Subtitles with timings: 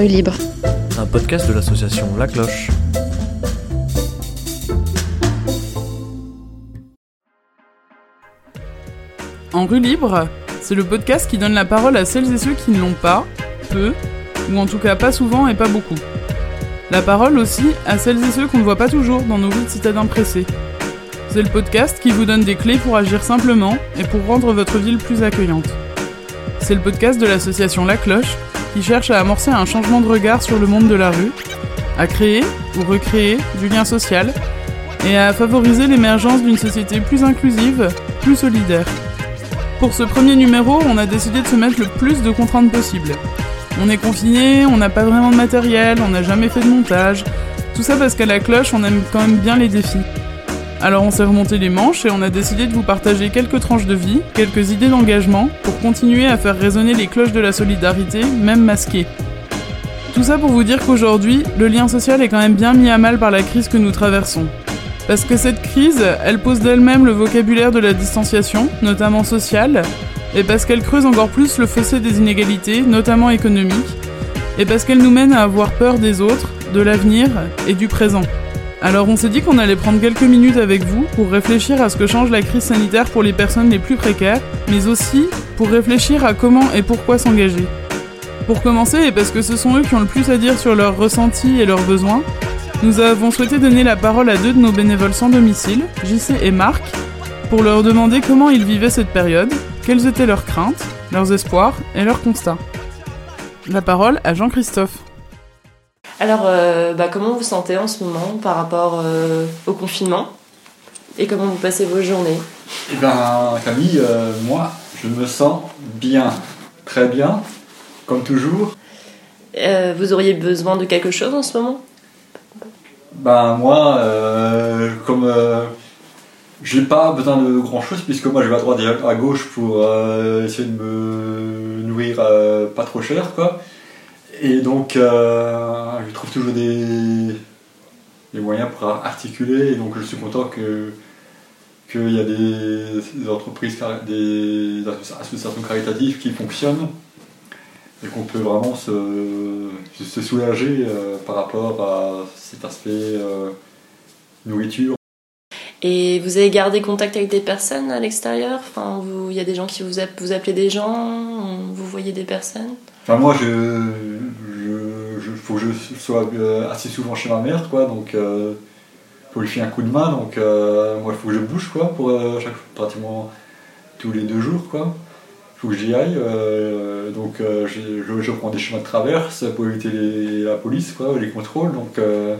[0.00, 0.32] rue libre.
[0.98, 2.70] Un podcast de l'association La Cloche.
[9.52, 10.28] En rue libre,
[10.62, 13.26] c'est le podcast qui donne la parole à celles et ceux qui ne l'ont pas,
[13.70, 13.92] peu,
[14.50, 15.96] ou en tout cas pas souvent et pas beaucoup.
[16.90, 19.64] La parole aussi à celles et ceux qu'on ne voit pas toujours dans nos vies
[19.64, 20.46] de citadins pressés.
[21.28, 24.78] C'est le podcast qui vous donne des clés pour agir simplement et pour rendre votre
[24.78, 25.68] ville plus accueillante.
[26.60, 28.36] C'est le podcast de l'association La Cloche
[28.74, 31.32] qui cherche à amorcer un changement de regard sur le monde de la rue,
[31.98, 32.42] à créer
[32.78, 34.32] ou recréer du lien social
[35.06, 37.88] et à favoriser l'émergence d'une société plus inclusive,
[38.22, 38.86] plus solidaire.
[39.78, 43.12] Pour ce premier numéro, on a décidé de se mettre le plus de contraintes possible.
[43.82, 47.24] On est confiné, on n'a pas vraiment de matériel, on n'a jamais fait de montage.
[47.74, 49.98] Tout ça parce qu'à la cloche, on aime quand même bien les défis.
[50.82, 53.84] Alors on s'est remonté les manches et on a décidé de vous partager quelques tranches
[53.84, 58.24] de vie, quelques idées d'engagement pour continuer à faire résonner les cloches de la solidarité,
[58.24, 59.06] même masquées.
[60.14, 62.96] Tout ça pour vous dire qu'aujourd'hui, le lien social est quand même bien mis à
[62.96, 64.46] mal par la crise que nous traversons.
[65.06, 69.82] Parce que cette crise, elle pose d'elle-même le vocabulaire de la distanciation, notamment sociale,
[70.34, 73.74] et parce qu'elle creuse encore plus le fossé des inégalités, notamment économiques,
[74.58, 77.28] et parce qu'elle nous mène à avoir peur des autres, de l'avenir
[77.66, 78.22] et du présent.
[78.82, 81.96] Alors on s'est dit qu'on allait prendre quelques minutes avec vous pour réfléchir à ce
[81.96, 86.24] que change la crise sanitaire pour les personnes les plus précaires, mais aussi pour réfléchir
[86.24, 87.66] à comment et pourquoi s'engager.
[88.46, 90.74] Pour commencer, et parce que ce sont eux qui ont le plus à dire sur
[90.74, 92.22] leurs ressentis et leurs besoins,
[92.82, 96.50] nous avons souhaité donner la parole à deux de nos bénévoles sans domicile, JC et
[96.50, 96.82] Marc,
[97.50, 99.52] pour leur demander comment ils vivaient cette période,
[99.84, 102.56] quelles étaient leurs craintes, leurs espoirs et leurs constats.
[103.66, 104.96] La parole à Jean-Christophe.
[106.22, 110.28] Alors, euh, bah, comment vous sentez en ce moment par rapport euh, au confinement?
[111.16, 112.36] Et comment vous passez vos journées?
[112.92, 114.70] Eh ben, Camille, euh, moi,
[115.02, 115.62] je me sens
[115.94, 116.30] bien,
[116.84, 117.40] très bien,
[118.04, 118.76] comme toujours.
[119.96, 121.80] Vous auriez besoin de quelque chose en ce moment?
[123.14, 124.02] Ben, moi,
[125.06, 125.32] comme
[126.62, 129.46] j'ai pas besoin de grand chose, puisque moi je vais à droite et à gauche
[129.54, 129.82] pour
[130.44, 132.16] essayer de me nourrir
[132.76, 133.58] pas trop cher, quoi.
[134.42, 137.34] Et donc, euh, je trouve toujours des,
[138.32, 140.92] des moyens pour articuler, et donc je suis content que
[141.90, 144.84] qu'il y a des, des entreprises, des
[145.20, 146.88] associations caritatives qui fonctionnent
[148.04, 149.68] et qu'on peut vraiment se,
[150.00, 153.50] se soulager euh, par rapport à cet aspect euh,
[154.46, 154.94] nourriture.
[155.82, 158.60] Et vous avez gardé contact avec des personnes à l'extérieur?
[158.60, 162.24] Enfin, il y a des gens qui vous, vous appelez des gens Vous voyez des
[162.24, 162.74] personnes?
[163.02, 164.09] Enfin, moi, je-
[165.50, 168.54] faut que je sois euh, assez souvent chez ma mère, quoi, donc euh,
[169.32, 171.70] faut lui filer un coup de main, donc euh, moi, il faut que je bouge,
[171.72, 173.30] quoi, pour euh, chaque, pratiquement
[173.98, 174.94] tous les deux jours, quoi.
[175.56, 179.44] Il faut que j'y aille, euh, donc euh, je, je prends des chemins de traverse
[179.56, 182.36] pour éviter les- la police, quoi, les contrôles, donc euh,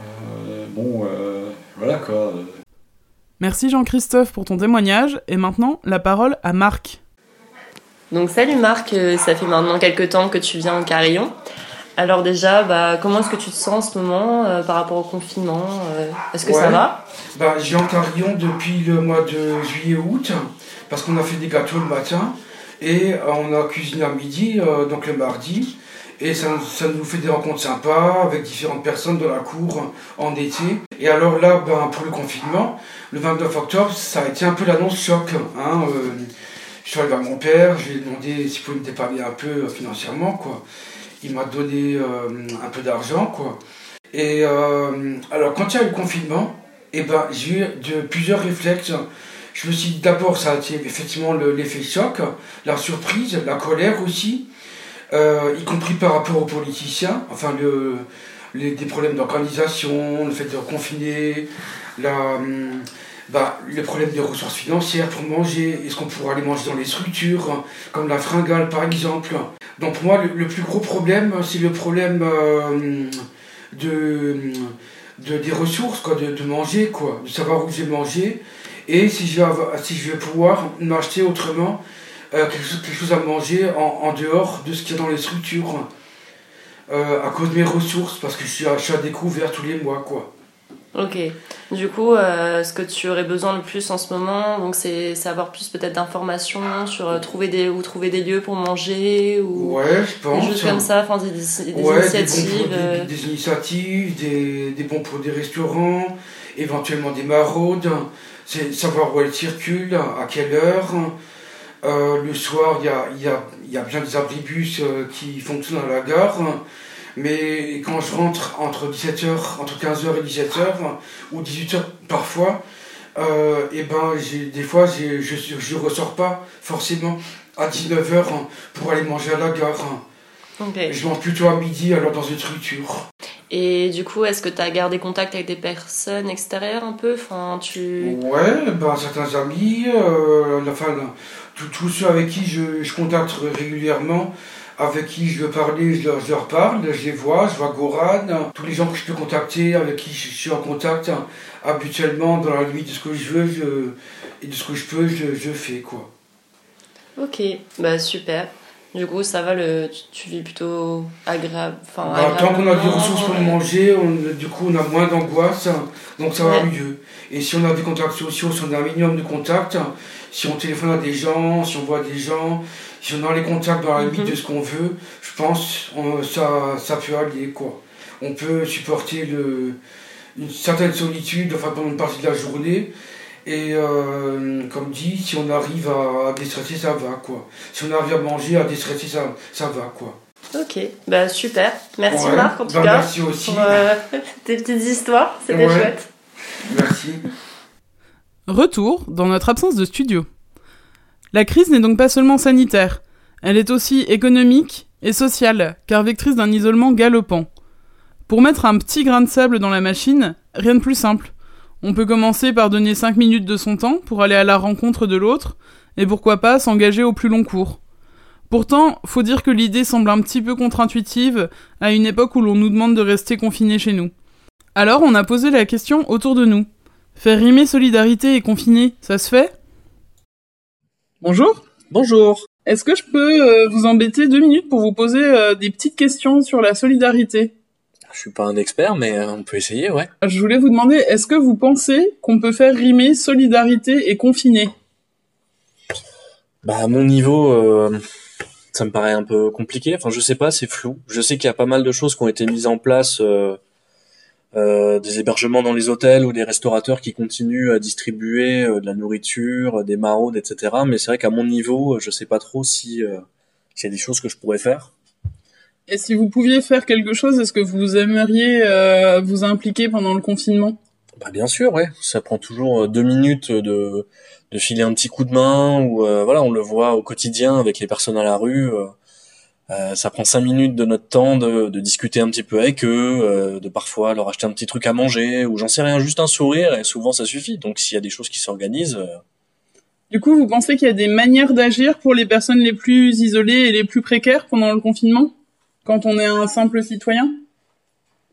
[0.00, 2.32] euh, bon, euh, voilà, quoi.
[3.40, 7.00] Merci Jean-Christophe pour ton témoignage, et maintenant la parole à Marc.
[8.10, 11.30] Donc, salut Marc, ça fait maintenant quelques temps que tu viens au Carillon.
[11.98, 14.98] Alors déjà, bah, comment est-ce que tu te sens en ce moment euh, par rapport
[14.98, 15.66] au confinement
[15.96, 17.04] euh, Est-ce que ça va?
[17.40, 20.30] Bah, viens en Carillon depuis le mois de juillet-août,
[20.88, 22.34] parce qu'on a fait des gâteaux le matin,
[22.80, 25.76] et euh, on a cuisiné à midi, donc le mardi,
[26.20, 30.36] et ça, ça nous fait des rencontres sympas avec différentes personnes dans la cour en
[30.36, 30.80] été.
[31.00, 32.78] Et alors là, ben, pour le confinement,
[33.10, 35.30] le 29 octobre, ça a été un peu l'annonce choc.
[35.58, 35.82] Hein,
[36.84, 39.32] je suis allé vers mon père, je lui ai demandé s'il pouvait me dépanner un
[39.32, 40.62] peu financièrement, quoi.
[41.24, 42.28] Il m'a donné euh,
[42.64, 43.58] un peu d'argent, quoi.
[44.12, 46.56] Et euh, alors, quand il y a eu le confinement,
[46.92, 48.92] eh ben, j'ai eu de, plusieurs réflexes.
[49.52, 52.18] Je me suis dit d'abord, ça a été effectivement le- l'effet choc,
[52.64, 54.46] la surprise, la colère aussi,
[55.12, 57.96] euh, y compris par rapport aux politiciens, enfin le,
[58.54, 61.48] les, des problèmes d'organisation, le fait de confiner,
[62.00, 62.82] la, hum,
[63.30, 66.84] bah, le problème des ressources financières pour manger, est-ce qu'on pourra aller manger dans les
[66.84, 69.34] structures, comme la fringale par exemple?
[69.78, 73.10] Donc pour moi, le, plus gros problème, c'est le problème euh,
[73.74, 74.52] de,
[75.18, 78.42] de, des ressources, quoi, de, de manger, quoi, de savoir où je vais manger,
[78.88, 79.46] et si je vais,
[79.82, 81.84] si je vais pouvoir m'acheter autrement
[82.32, 85.02] euh, quelque, chose, quelque chose à manger en, en dehors de ce qu'il y a
[85.02, 85.86] dans les structures,
[86.90, 89.52] euh, à cause de mes ressources, parce que je suis, à, je suis à découvert
[89.52, 90.32] tous les mois, quoi.
[91.02, 91.18] Ok.
[91.70, 95.14] Du coup, euh, ce que tu aurais besoin le plus en ce moment, donc c'est
[95.26, 99.76] avoir plus peut-être d'informations sur euh, trouver des où trouver des lieux pour manger ou
[99.76, 102.68] Ouais, je des choses comme ça, enfin des, des- des Ouais, initiatives.
[102.68, 106.06] Des, euh, des, initiatives, des, des bons pour des restaurants,
[106.56, 107.90] éventuellement des maraudes,
[108.46, 110.92] c'est savoir où elles circulent, à quelle heure,
[111.84, 115.38] Euh, le soir, il y a, y, a, y a bien des abribus euh, qui
[115.38, 116.36] fonctionnent à la gare.
[117.18, 120.62] Mais quand je rentre entre 17h, entre 15h et 17h,
[121.32, 122.62] ou 18h parfois,
[123.18, 124.12] euh, et ben
[124.52, 127.18] des fois je je ressors pas forcément
[127.56, 128.24] à 19h
[128.74, 130.02] pour aller manger à la gare.
[130.90, 133.10] Je mange plutôt à midi alors dans une structure.
[133.50, 137.14] Et du coup, est-ce que tu as gardé contact avec des personnes extérieures un peu?
[137.14, 138.16] Enfin, tu...
[138.22, 140.94] Ouais, ben, certains amis, euh, enfin,
[141.72, 144.34] tous ceux avec qui je, je, contacte régulièrement,
[144.78, 147.74] avec qui je veux parler, je leur, je leur, parle, je les vois, je vois
[147.76, 151.10] Goran, tous les gens que je peux contacter, avec qui je suis en contact
[151.64, 153.90] habituellement, dans la limite de ce que je veux je,
[154.42, 156.08] et de ce que je peux, je, je fais quoi.
[157.20, 157.42] Ok,
[157.78, 158.46] bah super.
[158.94, 161.76] Du coup, ça va, le, tu, vis plutôt agréable.
[161.94, 165.68] Bah, tant qu'on a des ressources pour manger, on, du coup, on a moins d'angoisse,
[166.18, 167.00] donc ça va mieux.
[167.30, 169.76] Et si on a des contacts sociaux, si on a un minimum de contacts,
[170.32, 172.64] si on téléphone à des gens, si on voit des gens,
[173.00, 174.30] si on a les contacts dans la limite mhm.
[174.30, 177.80] de ce qu'on veut, je pense que ça, ça peut aller, quoi.
[178.20, 179.74] On peut supporter le,
[180.38, 182.92] une certaine solitude, enfin pendant une partie de la journée,
[183.46, 187.48] et euh, comme dit, si on arrive à, déstresser, ça va quoi.
[187.72, 190.18] Si on arrive à manger, à déstresser, ça, ça va quoi.
[190.54, 191.72] Ok, bah super.
[191.98, 192.98] Merci Marc en tout bah, cas.
[192.98, 193.50] Merci aussi.
[193.50, 193.94] Pour euh,
[194.44, 196.08] tes petites histoires, c'était chouette.
[196.76, 197.14] Merci.
[198.46, 200.24] Retour dans notre absence de studio.
[201.32, 203.02] La crise n'est donc pas seulement sanitaire,
[203.42, 207.46] elle est aussi économique et sociale, car vectrice d'un isolement galopant.
[208.26, 211.32] Pour mettre un petit grain de sable dans la machine, rien de plus simple.
[211.82, 215.06] On peut commencer par donner 5 minutes de son temps pour aller à la rencontre
[215.06, 215.56] de l'autre,
[215.96, 217.80] et pourquoi pas s'engager au plus long cours.
[218.50, 221.48] Pourtant, faut dire que l'idée semble un petit peu contre-intuitive
[221.80, 224.10] à une époque où l'on nous demande de rester confinés chez nous.
[224.74, 226.66] Alors on a posé la question autour de nous.
[227.14, 229.57] Faire rimer solidarité et confiné, ça se fait?
[231.20, 235.56] Bonjour Bonjour Est-ce que je peux euh, vous embêter deux minutes pour vous poser euh,
[235.56, 237.54] des petites questions sur la solidarité?
[238.12, 240.08] Je suis pas un expert, mais euh, on peut essayer, ouais.
[240.24, 244.68] Je voulais vous demander, est-ce que vous pensez qu'on peut faire rimer solidarité et confiné?
[246.62, 247.98] Bah à mon niveau, euh,
[248.72, 249.96] ça me paraît un peu compliqué.
[249.96, 251.00] Enfin, je sais pas, c'est flou.
[251.08, 253.20] Je sais qu'il y a pas mal de choses qui ont été mises en place,
[253.20, 253.56] euh,
[254.54, 259.84] des hébergements dans les hôtels ou des restaurateurs qui continuent à distribuer de la nourriture,
[259.84, 260.76] des maraudes, etc.
[260.86, 263.02] Mais c'est vrai qu'à mon niveau, je sais pas trop si
[263.78, 264.92] s'il y a des choses que je pourrais faire.
[265.86, 270.12] Et si vous pouviez faire quelque chose, est-ce que vous aimeriez euh, vous impliquer pendant
[270.12, 270.78] le confinement?
[271.18, 271.88] Bah bien sûr, ouais.
[272.00, 274.06] Ça prend toujours euh, deux minutes de,
[274.50, 277.58] de filer un petit coup de main ou euh, voilà, on le voit au quotidien
[277.58, 278.70] avec les personnes à la rue.
[278.70, 278.86] Euh,
[279.68, 283.60] ça prend cinq minutes de notre temps de, de discuter un petit peu avec eux,
[283.62, 286.26] de parfois leur acheter un petit truc à manger ou j'en sais rien, juste un
[286.26, 287.58] sourire et souvent ça suffit.
[287.58, 288.98] Donc s'il y a des choses qui s'organisent.
[290.10, 293.20] Du coup, vous pensez qu'il y a des manières d'agir pour les personnes les plus
[293.20, 295.34] isolées et les plus précaires pendant le confinement
[295.84, 297.30] quand on est un simple citoyen?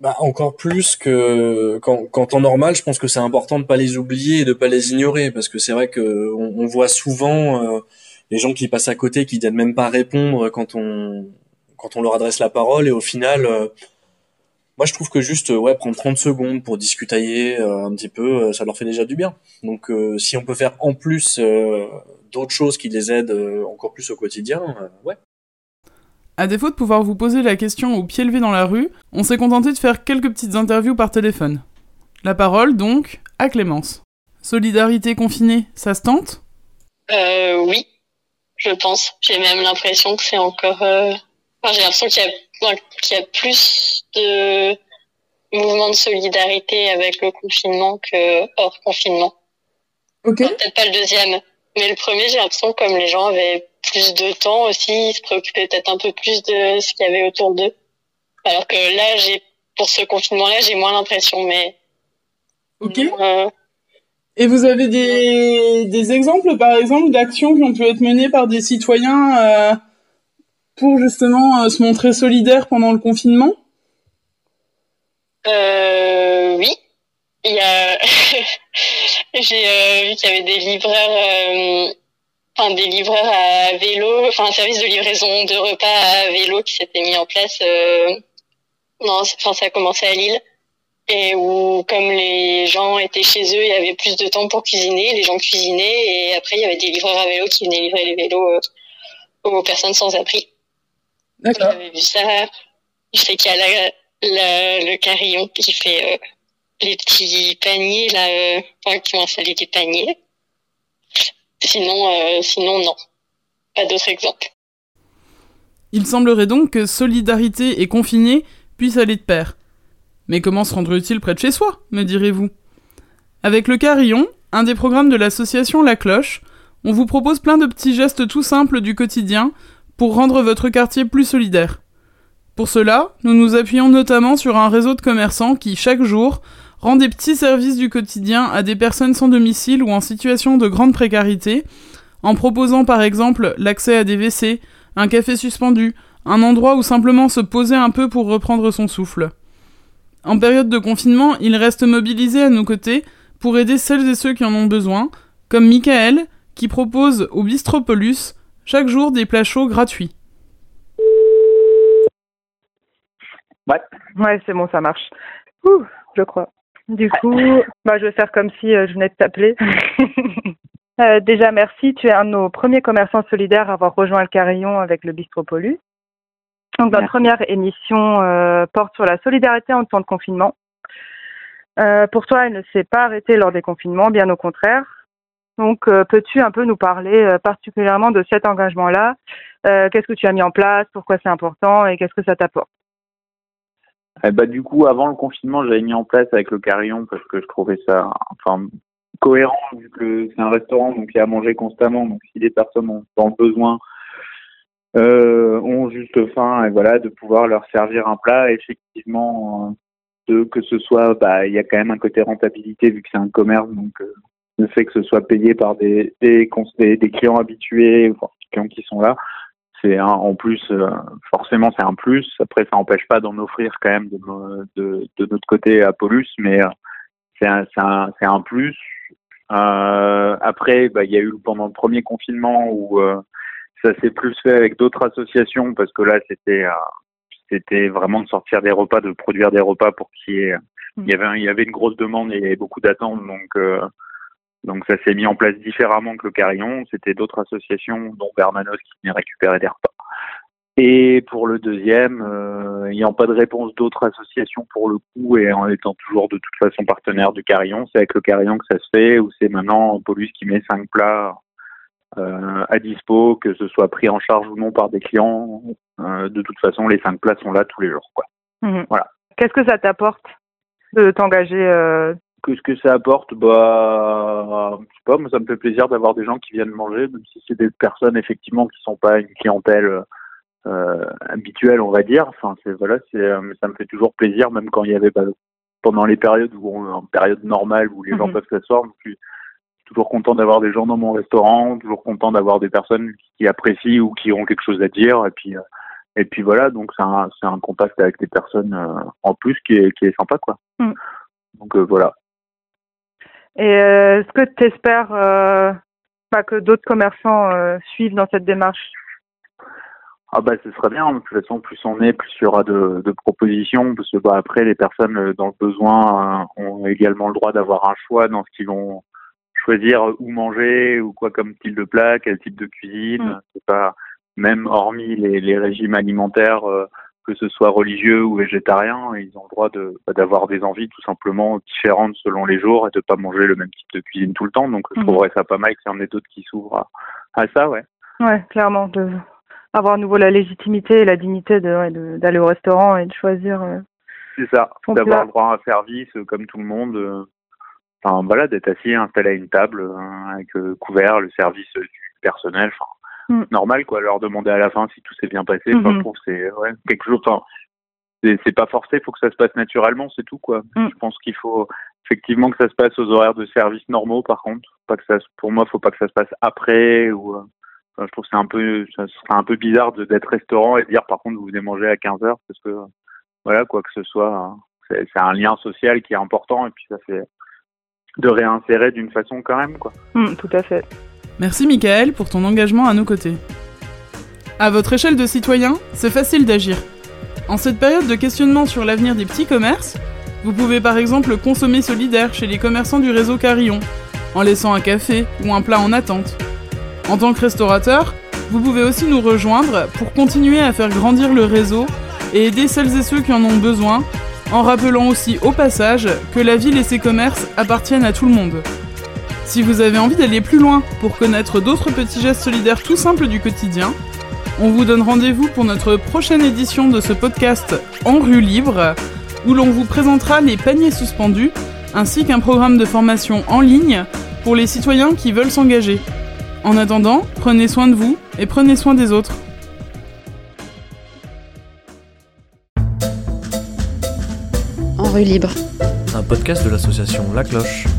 [0.02, 3.78] Bah, encore plus que quand, quand en normal, je pense que c'est important de pas
[3.78, 7.64] les oublier et de pas les ignorer parce que c'est vrai que on, voit souvent
[7.64, 7.80] euh,
[8.32, 11.28] les gens qui passent à côté qui viennent même pas répondre quand on
[11.78, 13.68] quand on leur adresse la parole et au final euh,
[14.78, 18.52] moi je trouve que juste ouais prendre 30 secondes pour discutailler euh, un petit peu
[18.54, 19.36] ça leur fait déjà du bien.
[19.64, 21.40] Donc si on peut faire en plus
[22.32, 24.62] d'autres choses qui les aident encore plus au quotidien,
[25.04, 25.16] ouais.
[26.38, 29.24] À défaut de pouvoir vous poser la question au pied levé dans la rue, on
[29.24, 31.62] s'est contenté de faire quelques petites interviews par téléphone.
[32.26, 34.04] La parole, donc, à Clémence.
[34.42, 36.44] Solidarité confinée, ça se tente?
[37.10, 37.88] Euh, oui,
[38.66, 39.14] je pense.
[39.22, 40.82] J'ai même l'impression que c'est encore...
[40.82, 41.14] Euh...
[41.62, 42.76] Enfin, j'ai l'impression qu'il y, a...
[43.02, 44.78] qu'il y a plus de
[45.54, 49.34] mouvements de solidarité avec le confinement que hors confinement.
[50.26, 50.38] Ok.
[50.38, 51.40] Peut-être pas le deuxième,
[51.78, 55.22] mais le premier, j'ai l'impression que comme les gens avaient plus de temps aussi, se
[55.22, 57.76] préoccuper peut-être un peu plus de ce qu'il y avait autour d'eux.
[58.44, 59.42] Alors que là, j'ai
[59.78, 61.78] pour ce confinement-là, j'ai moins l'impression, mais.
[62.80, 62.98] Ok.
[62.98, 63.50] Euh,
[64.38, 68.48] Et vous avez des, des exemples, par exemple, d'actions qui ont pu être menées par
[68.48, 69.74] des citoyens euh,
[70.76, 73.54] pour justement euh, se montrer solidaires pendant le confinement?
[75.48, 76.76] Euh, Oui.
[77.48, 78.00] Il y a,
[79.36, 81.96] j'ai vu qu'il y avait des livreurs
[82.58, 86.76] enfin des livreurs à vélo, enfin un service de livraison de repas à vélo qui
[86.76, 87.60] s'était mis en place.
[87.62, 88.20] Euh,
[89.02, 90.40] non, enfin ça a commencé à Lille
[91.08, 94.64] et où comme les gens étaient chez eux, il y avait plus de temps pour
[94.64, 97.82] cuisiner, les gens cuisinaient et après il y avait des livreurs à vélo qui venaient
[97.82, 98.60] livrer les vélos euh,
[99.44, 100.48] aux personnes sans abri.
[101.40, 101.72] D'accord.
[101.72, 102.48] J'avais vu ça.
[103.14, 106.18] Je sais qu'il y a la, le carillon qui fait euh,
[106.82, 110.18] les petits paniers là, euh, enfin, qui ont installé des paniers
[111.64, 112.96] Sinon, euh, sinon non.
[113.74, 114.48] pas d'autres exemples.
[115.92, 118.44] Il semblerait donc que solidarité et confiné
[118.78, 119.58] puissent aller de pair.
[120.28, 122.50] Mais comment se rendre utile près de chez soi, me direz-vous?
[123.44, 126.42] Avec le carillon, un des programmes de l'association La Cloche,
[126.84, 129.52] on vous propose plein de petits gestes tout simples du quotidien
[129.98, 131.82] pour rendre votre quartier plus solidaire.
[132.56, 136.42] Pour cela, nous nous appuyons notamment sur un réseau de commerçants qui, chaque jour,
[136.80, 140.68] rend des petits services du quotidien à des personnes sans domicile ou en situation de
[140.68, 141.66] grande précarité,
[142.24, 144.62] en proposant par exemple l'accès à des WC,
[144.96, 149.32] un café suspendu, un endroit où simplement se poser un peu pour reprendre son souffle.
[150.26, 153.06] En période de confinement, il reste mobilisé à nos côtés
[153.40, 155.10] pour aider celles et ceux qui en ont besoin,
[155.50, 158.34] comme Michael, qui propose au Bistropolus
[158.66, 160.16] chaque jour des plats chauds gratuits.
[163.68, 163.82] Ouais,
[164.18, 165.10] ouais c'est bon, ça marche.
[165.64, 165.84] Ouh,
[166.18, 166.50] je crois.
[166.90, 167.36] Du coup,
[167.86, 169.56] bah, je vais faire comme si euh, je venais de t'appeler.
[171.02, 171.94] euh, déjà, merci.
[171.96, 175.12] Tu es un de nos premiers commerçants solidaires à avoir rejoint le Carillon avec le
[175.12, 175.80] Bistropolus.
[176.80, 180.56] Donc, notre première émission euh, porte sur la solidarité en temps de confinement.
[181.80, 184.84] Euh, pour toi, elle ne s'est pas arrêtée lors des confinements, bien au contraire.
[185.58, 189.16] Donc, euh, peux-tu un peu nous parler euh, particulièrement de cet engagement-là?
[189.68, 190.88] Euh, Qu'est-ce que tu as mis en place?
[190.94, 191.86] Pourquoi c'est important?
[191.86, 192.70] Et qu'est-ce que ça t'apporte?
[194.24, 197.24] Eh bah, Du coup, avant le confinement, j'avais mis en place avec le carillon parce
[197.28, 198.68] que je trouvais ça enfin,
[199.20, 202.06] cohérent vu que c'est un restaurant, donc il y a à manger constamment.
[202.06, 203.95] Donc, si les personnes ont besoin, euh,
[204.96, 208.52] ont juste faim et voilà de pouvoir leur servir un plat.
[208.52, 209.76] Effectivement
[210.28, 213.10] de que ce soit bah il y a quand même un côté rentabilité vu que
[213.12, 214.14] c'est un commerce donc euh,
[214.58, 216.50] le fait que ce soit payé par des des,
[216.80, 218.16] des, clients habitués des
[218.52, 219.16] clients qui sont là
[219.82, 220.90] c'est un, en plus euh,
[221.30, 222.28] forcément c'est un plus.
[222.40, 224.68] Après ça n'empêche pas d'en offrir quand même de,
[225.18, 226.70] de, notre côté à Paulus mais euh,
[227.40, 228.78] c'est un un un plus.
[229.50, 233.00] Après bah il y a eu pendant le premier confinement où
[233.84, 236.72] ça s'est plus fait avec d'autres associations parce que là c'était euh,
[237.50, 240.56] c'était vraiment de sortir des repas, de produire des repas pour qu'il y ait
[240.98, 243.26] il y avait il y avait une grosse demande et il y avait beaucoup d'attentes
[243.26, 243.82] donc euh,
[244.66, 246.84] donc ça s'est mis en place différemment que le Carillon.
[246.90, 249.94] C'était d'autres associations dont Bernanos qui venaient récupérer des repas.
[250.78, 255.54] Et pour le deuxième, euh, ayant pas de réponse d'autres associations pour le coup et
[255.54, 258.78] en étant toujours de toute façon partenaire du Carillon, c'est avec le Carillon que ça
[258.80, 261.36] se fait où c'est maintenant Paulus qui met cinq plats
[262.18, 265.62] à dispo, que ce soit pris en charge ou non par des clients.
[266.00, 268.10] Euh, de toute façon, les cinq plats sont là tous les jours.
[268.14, 268.26] Quoi.
[268.62, 268.84] Mmh.
[268.90, 269.08] Voilà.
[269.38, 270.26] Qu'est-ce que ça t'apporte
[270.94, 272.14] de t'engager euh...
[272.44, 275.18] Qu'est-ce que ça apporte Bah, je sais pas.
[275.18, 277.70] Moi, ça me fait plaisir d'avoir des gens qui viennent manger, même si c'est des
[277.72, 280.04] personnes effectivement qui sont pas une clientèle
[280.68, 282.28] euh, habituelle, on va dire.
[282.28, 283.30] Enfin, c'est voilà, c'est
[283.62, 285.24] ça me fait toujours plaisir, même quand il y avait bah,
[285.82, 288.84] pendant les périodes où on, en période normale où les gens peuvent s'asseoir.
[289.86, 294.02] Toujours content d'avoir des gens dans mon restaurant, toujours content d'avoir des personnes qui apprécient
[294.02, 295.26] ou qui ont quelque chose à dire.
[295.28, 295.62] Et puis, euh,
[296.16, 299.74] et puis voilà, donc c'est un, un contact avec des personnes euh, en plus qui
[299.74, 300.58] est, qui est sympa, quoi.
[300.80, 300.94] Mm.
[301.60, 302.14] Donc euh, voilà.
[303.58, 307.52] Et est-ce que tu espères bah, que d'autres commerçants
[307.94, 308.92] suivent dans cette démarche?
[310.34, 312.64] Ah bah ce serait bien, de toute façon plus on est, plus il y aura
[312.64, 317.34] de, de propositions, parce que bah après les personnes dans le besoin ont également le
[317.36, 319.04] droit d'avoir un choix dans ce qu'ils vont
[319.66, 323.24] choisir où manger ou quoi comme style de plat, quel type de cuisine.
[323.24, 323.42] Mm.
[323.54, 323.96] C'est pas
[324.38, 326.86] même hormis les, les régimes alimentaires, euh,
[327.26, 330.90] que ce soit religieux ou végétarien, ils ont le droit de bah, d'avoir des envies
[330.90, 334.34] tout simplement différentes selon les jours et de pas manger le même type de cuisine
[334.34, 334.70] tout le temps.
[334.70, 335.06] Donc je Mm.
[335.06, 336.76] trouverais ça pas mal qu'il y en ait d'autres qui s'ouvrent
[337.34, 337.84] à, à ça, ouais.
[338.20, 339.10] Ouais, clairement, de
[339.74, 343.06] avoir à nouveau la légitimité et la dignité de, ouais, de- d'aller au restaurant et
[343.06, 343.62] de choisir.
[343.62, 343.80] euh,
[344.38, 346.96] C'est ça, d'avoir le droit à un service euh, comme tout le monde.
[346.96, 347.26] euh,
[348.06, 349.98] Enfin voilà, d'être assis, installé à une table euh,
[350.34, 351.90] avec euh, couvert, le service euh, du
[352.22, 352.72] personnel.
[352.80, 352.86] Enfin,
[353.30, 353.44] Mm.
[353.52, 354.02] normal quoi.
[354.02, 355.64] Leur demander à la fin si tout s'est bien passé.
[355.72, 357.22] Je trouve que c'est ouais, quelque chose.
[357.26, 357.42] Enfin,
[358.24, 360.62] c'est pas forcé, faut que ça se passe naturellement, c'est tout quoi.
[360.76, 360.90] Mm.
[360.90, 361.68] Je pense qu'il faut
[362.06, 364.24] effectivement que ça se passe aux horaires de service normaux.
[364.24, 367.36] Par contre, pas que ça, pour moi, faut pas que ça se passe après ou.
[367.36, 367.44] euh,
[367.98, 370.84] enfin, je trouve que c'est un peu, ça serait un peu bizarre d'être restaurant et
[370.84, 372.86] de dire par contre vous venez manger à 15 heures parce que euh,
[373.44, 374.58] voilà quoi que ce soit, hein,
[374.90, 377.22] c'est c'est un lien social qui est important et puis ça fait
[378.18, 379.92] de réinsérer d'une façon quand même quoi.
[380.14, 380.84] mm, tout à fait.
[381.40, 383.36] Merci Michael pour ton engagement à nos côtés.
[384.58, 386.78] À votre échelle de citoyen, c'est facile d'agir.
[387.50, 389.98] En cette période de questionnement sur l'avenir des petits commerces,
[390.46, 393.80] vous pouvez par exemple consommer solidaire chez les commerçants du réseau Carillon,
[394.34, 396.38] en laissant un café ou un plat en attente.
[397.10, 398.14] En tant que restaurateur,
[398.52, 401.86] vous pouvez aussi nous rejoindre pour continuer à faire grandir le réseau
[402.34, 404.04] et aider celles et ceux qui en ont besoin,
[404.52, 408.34] en rappelant aussi au passage que la ville et ses commerces appartiennent à tout le
[408.34, 408.62] monde.
[409.46, 413.28] Si vous avez envie d'aller plus loin pour connaître d'autres petits gestes solidaires tout simples
[413.28, 413.94] du quotidien,
[414.60, 417.76] on vous donne rendez-vous pour notre prochaine édition de ce podcast
[418.06, 418.96] En rue libre,
[419.46, 421.52] où l'on vous présentera les paniers suspendus,
[421.94, 424.06] ainsi qu'un programme de formation en ligne
[424.44, 426.00] pour les citoyens qui veulent s'engager.
[426.64, 429.34] En attendant, prenez soin de vous et prenez soin des autres.
[436.14, 437.95] Un podcast de l'association La Cloche.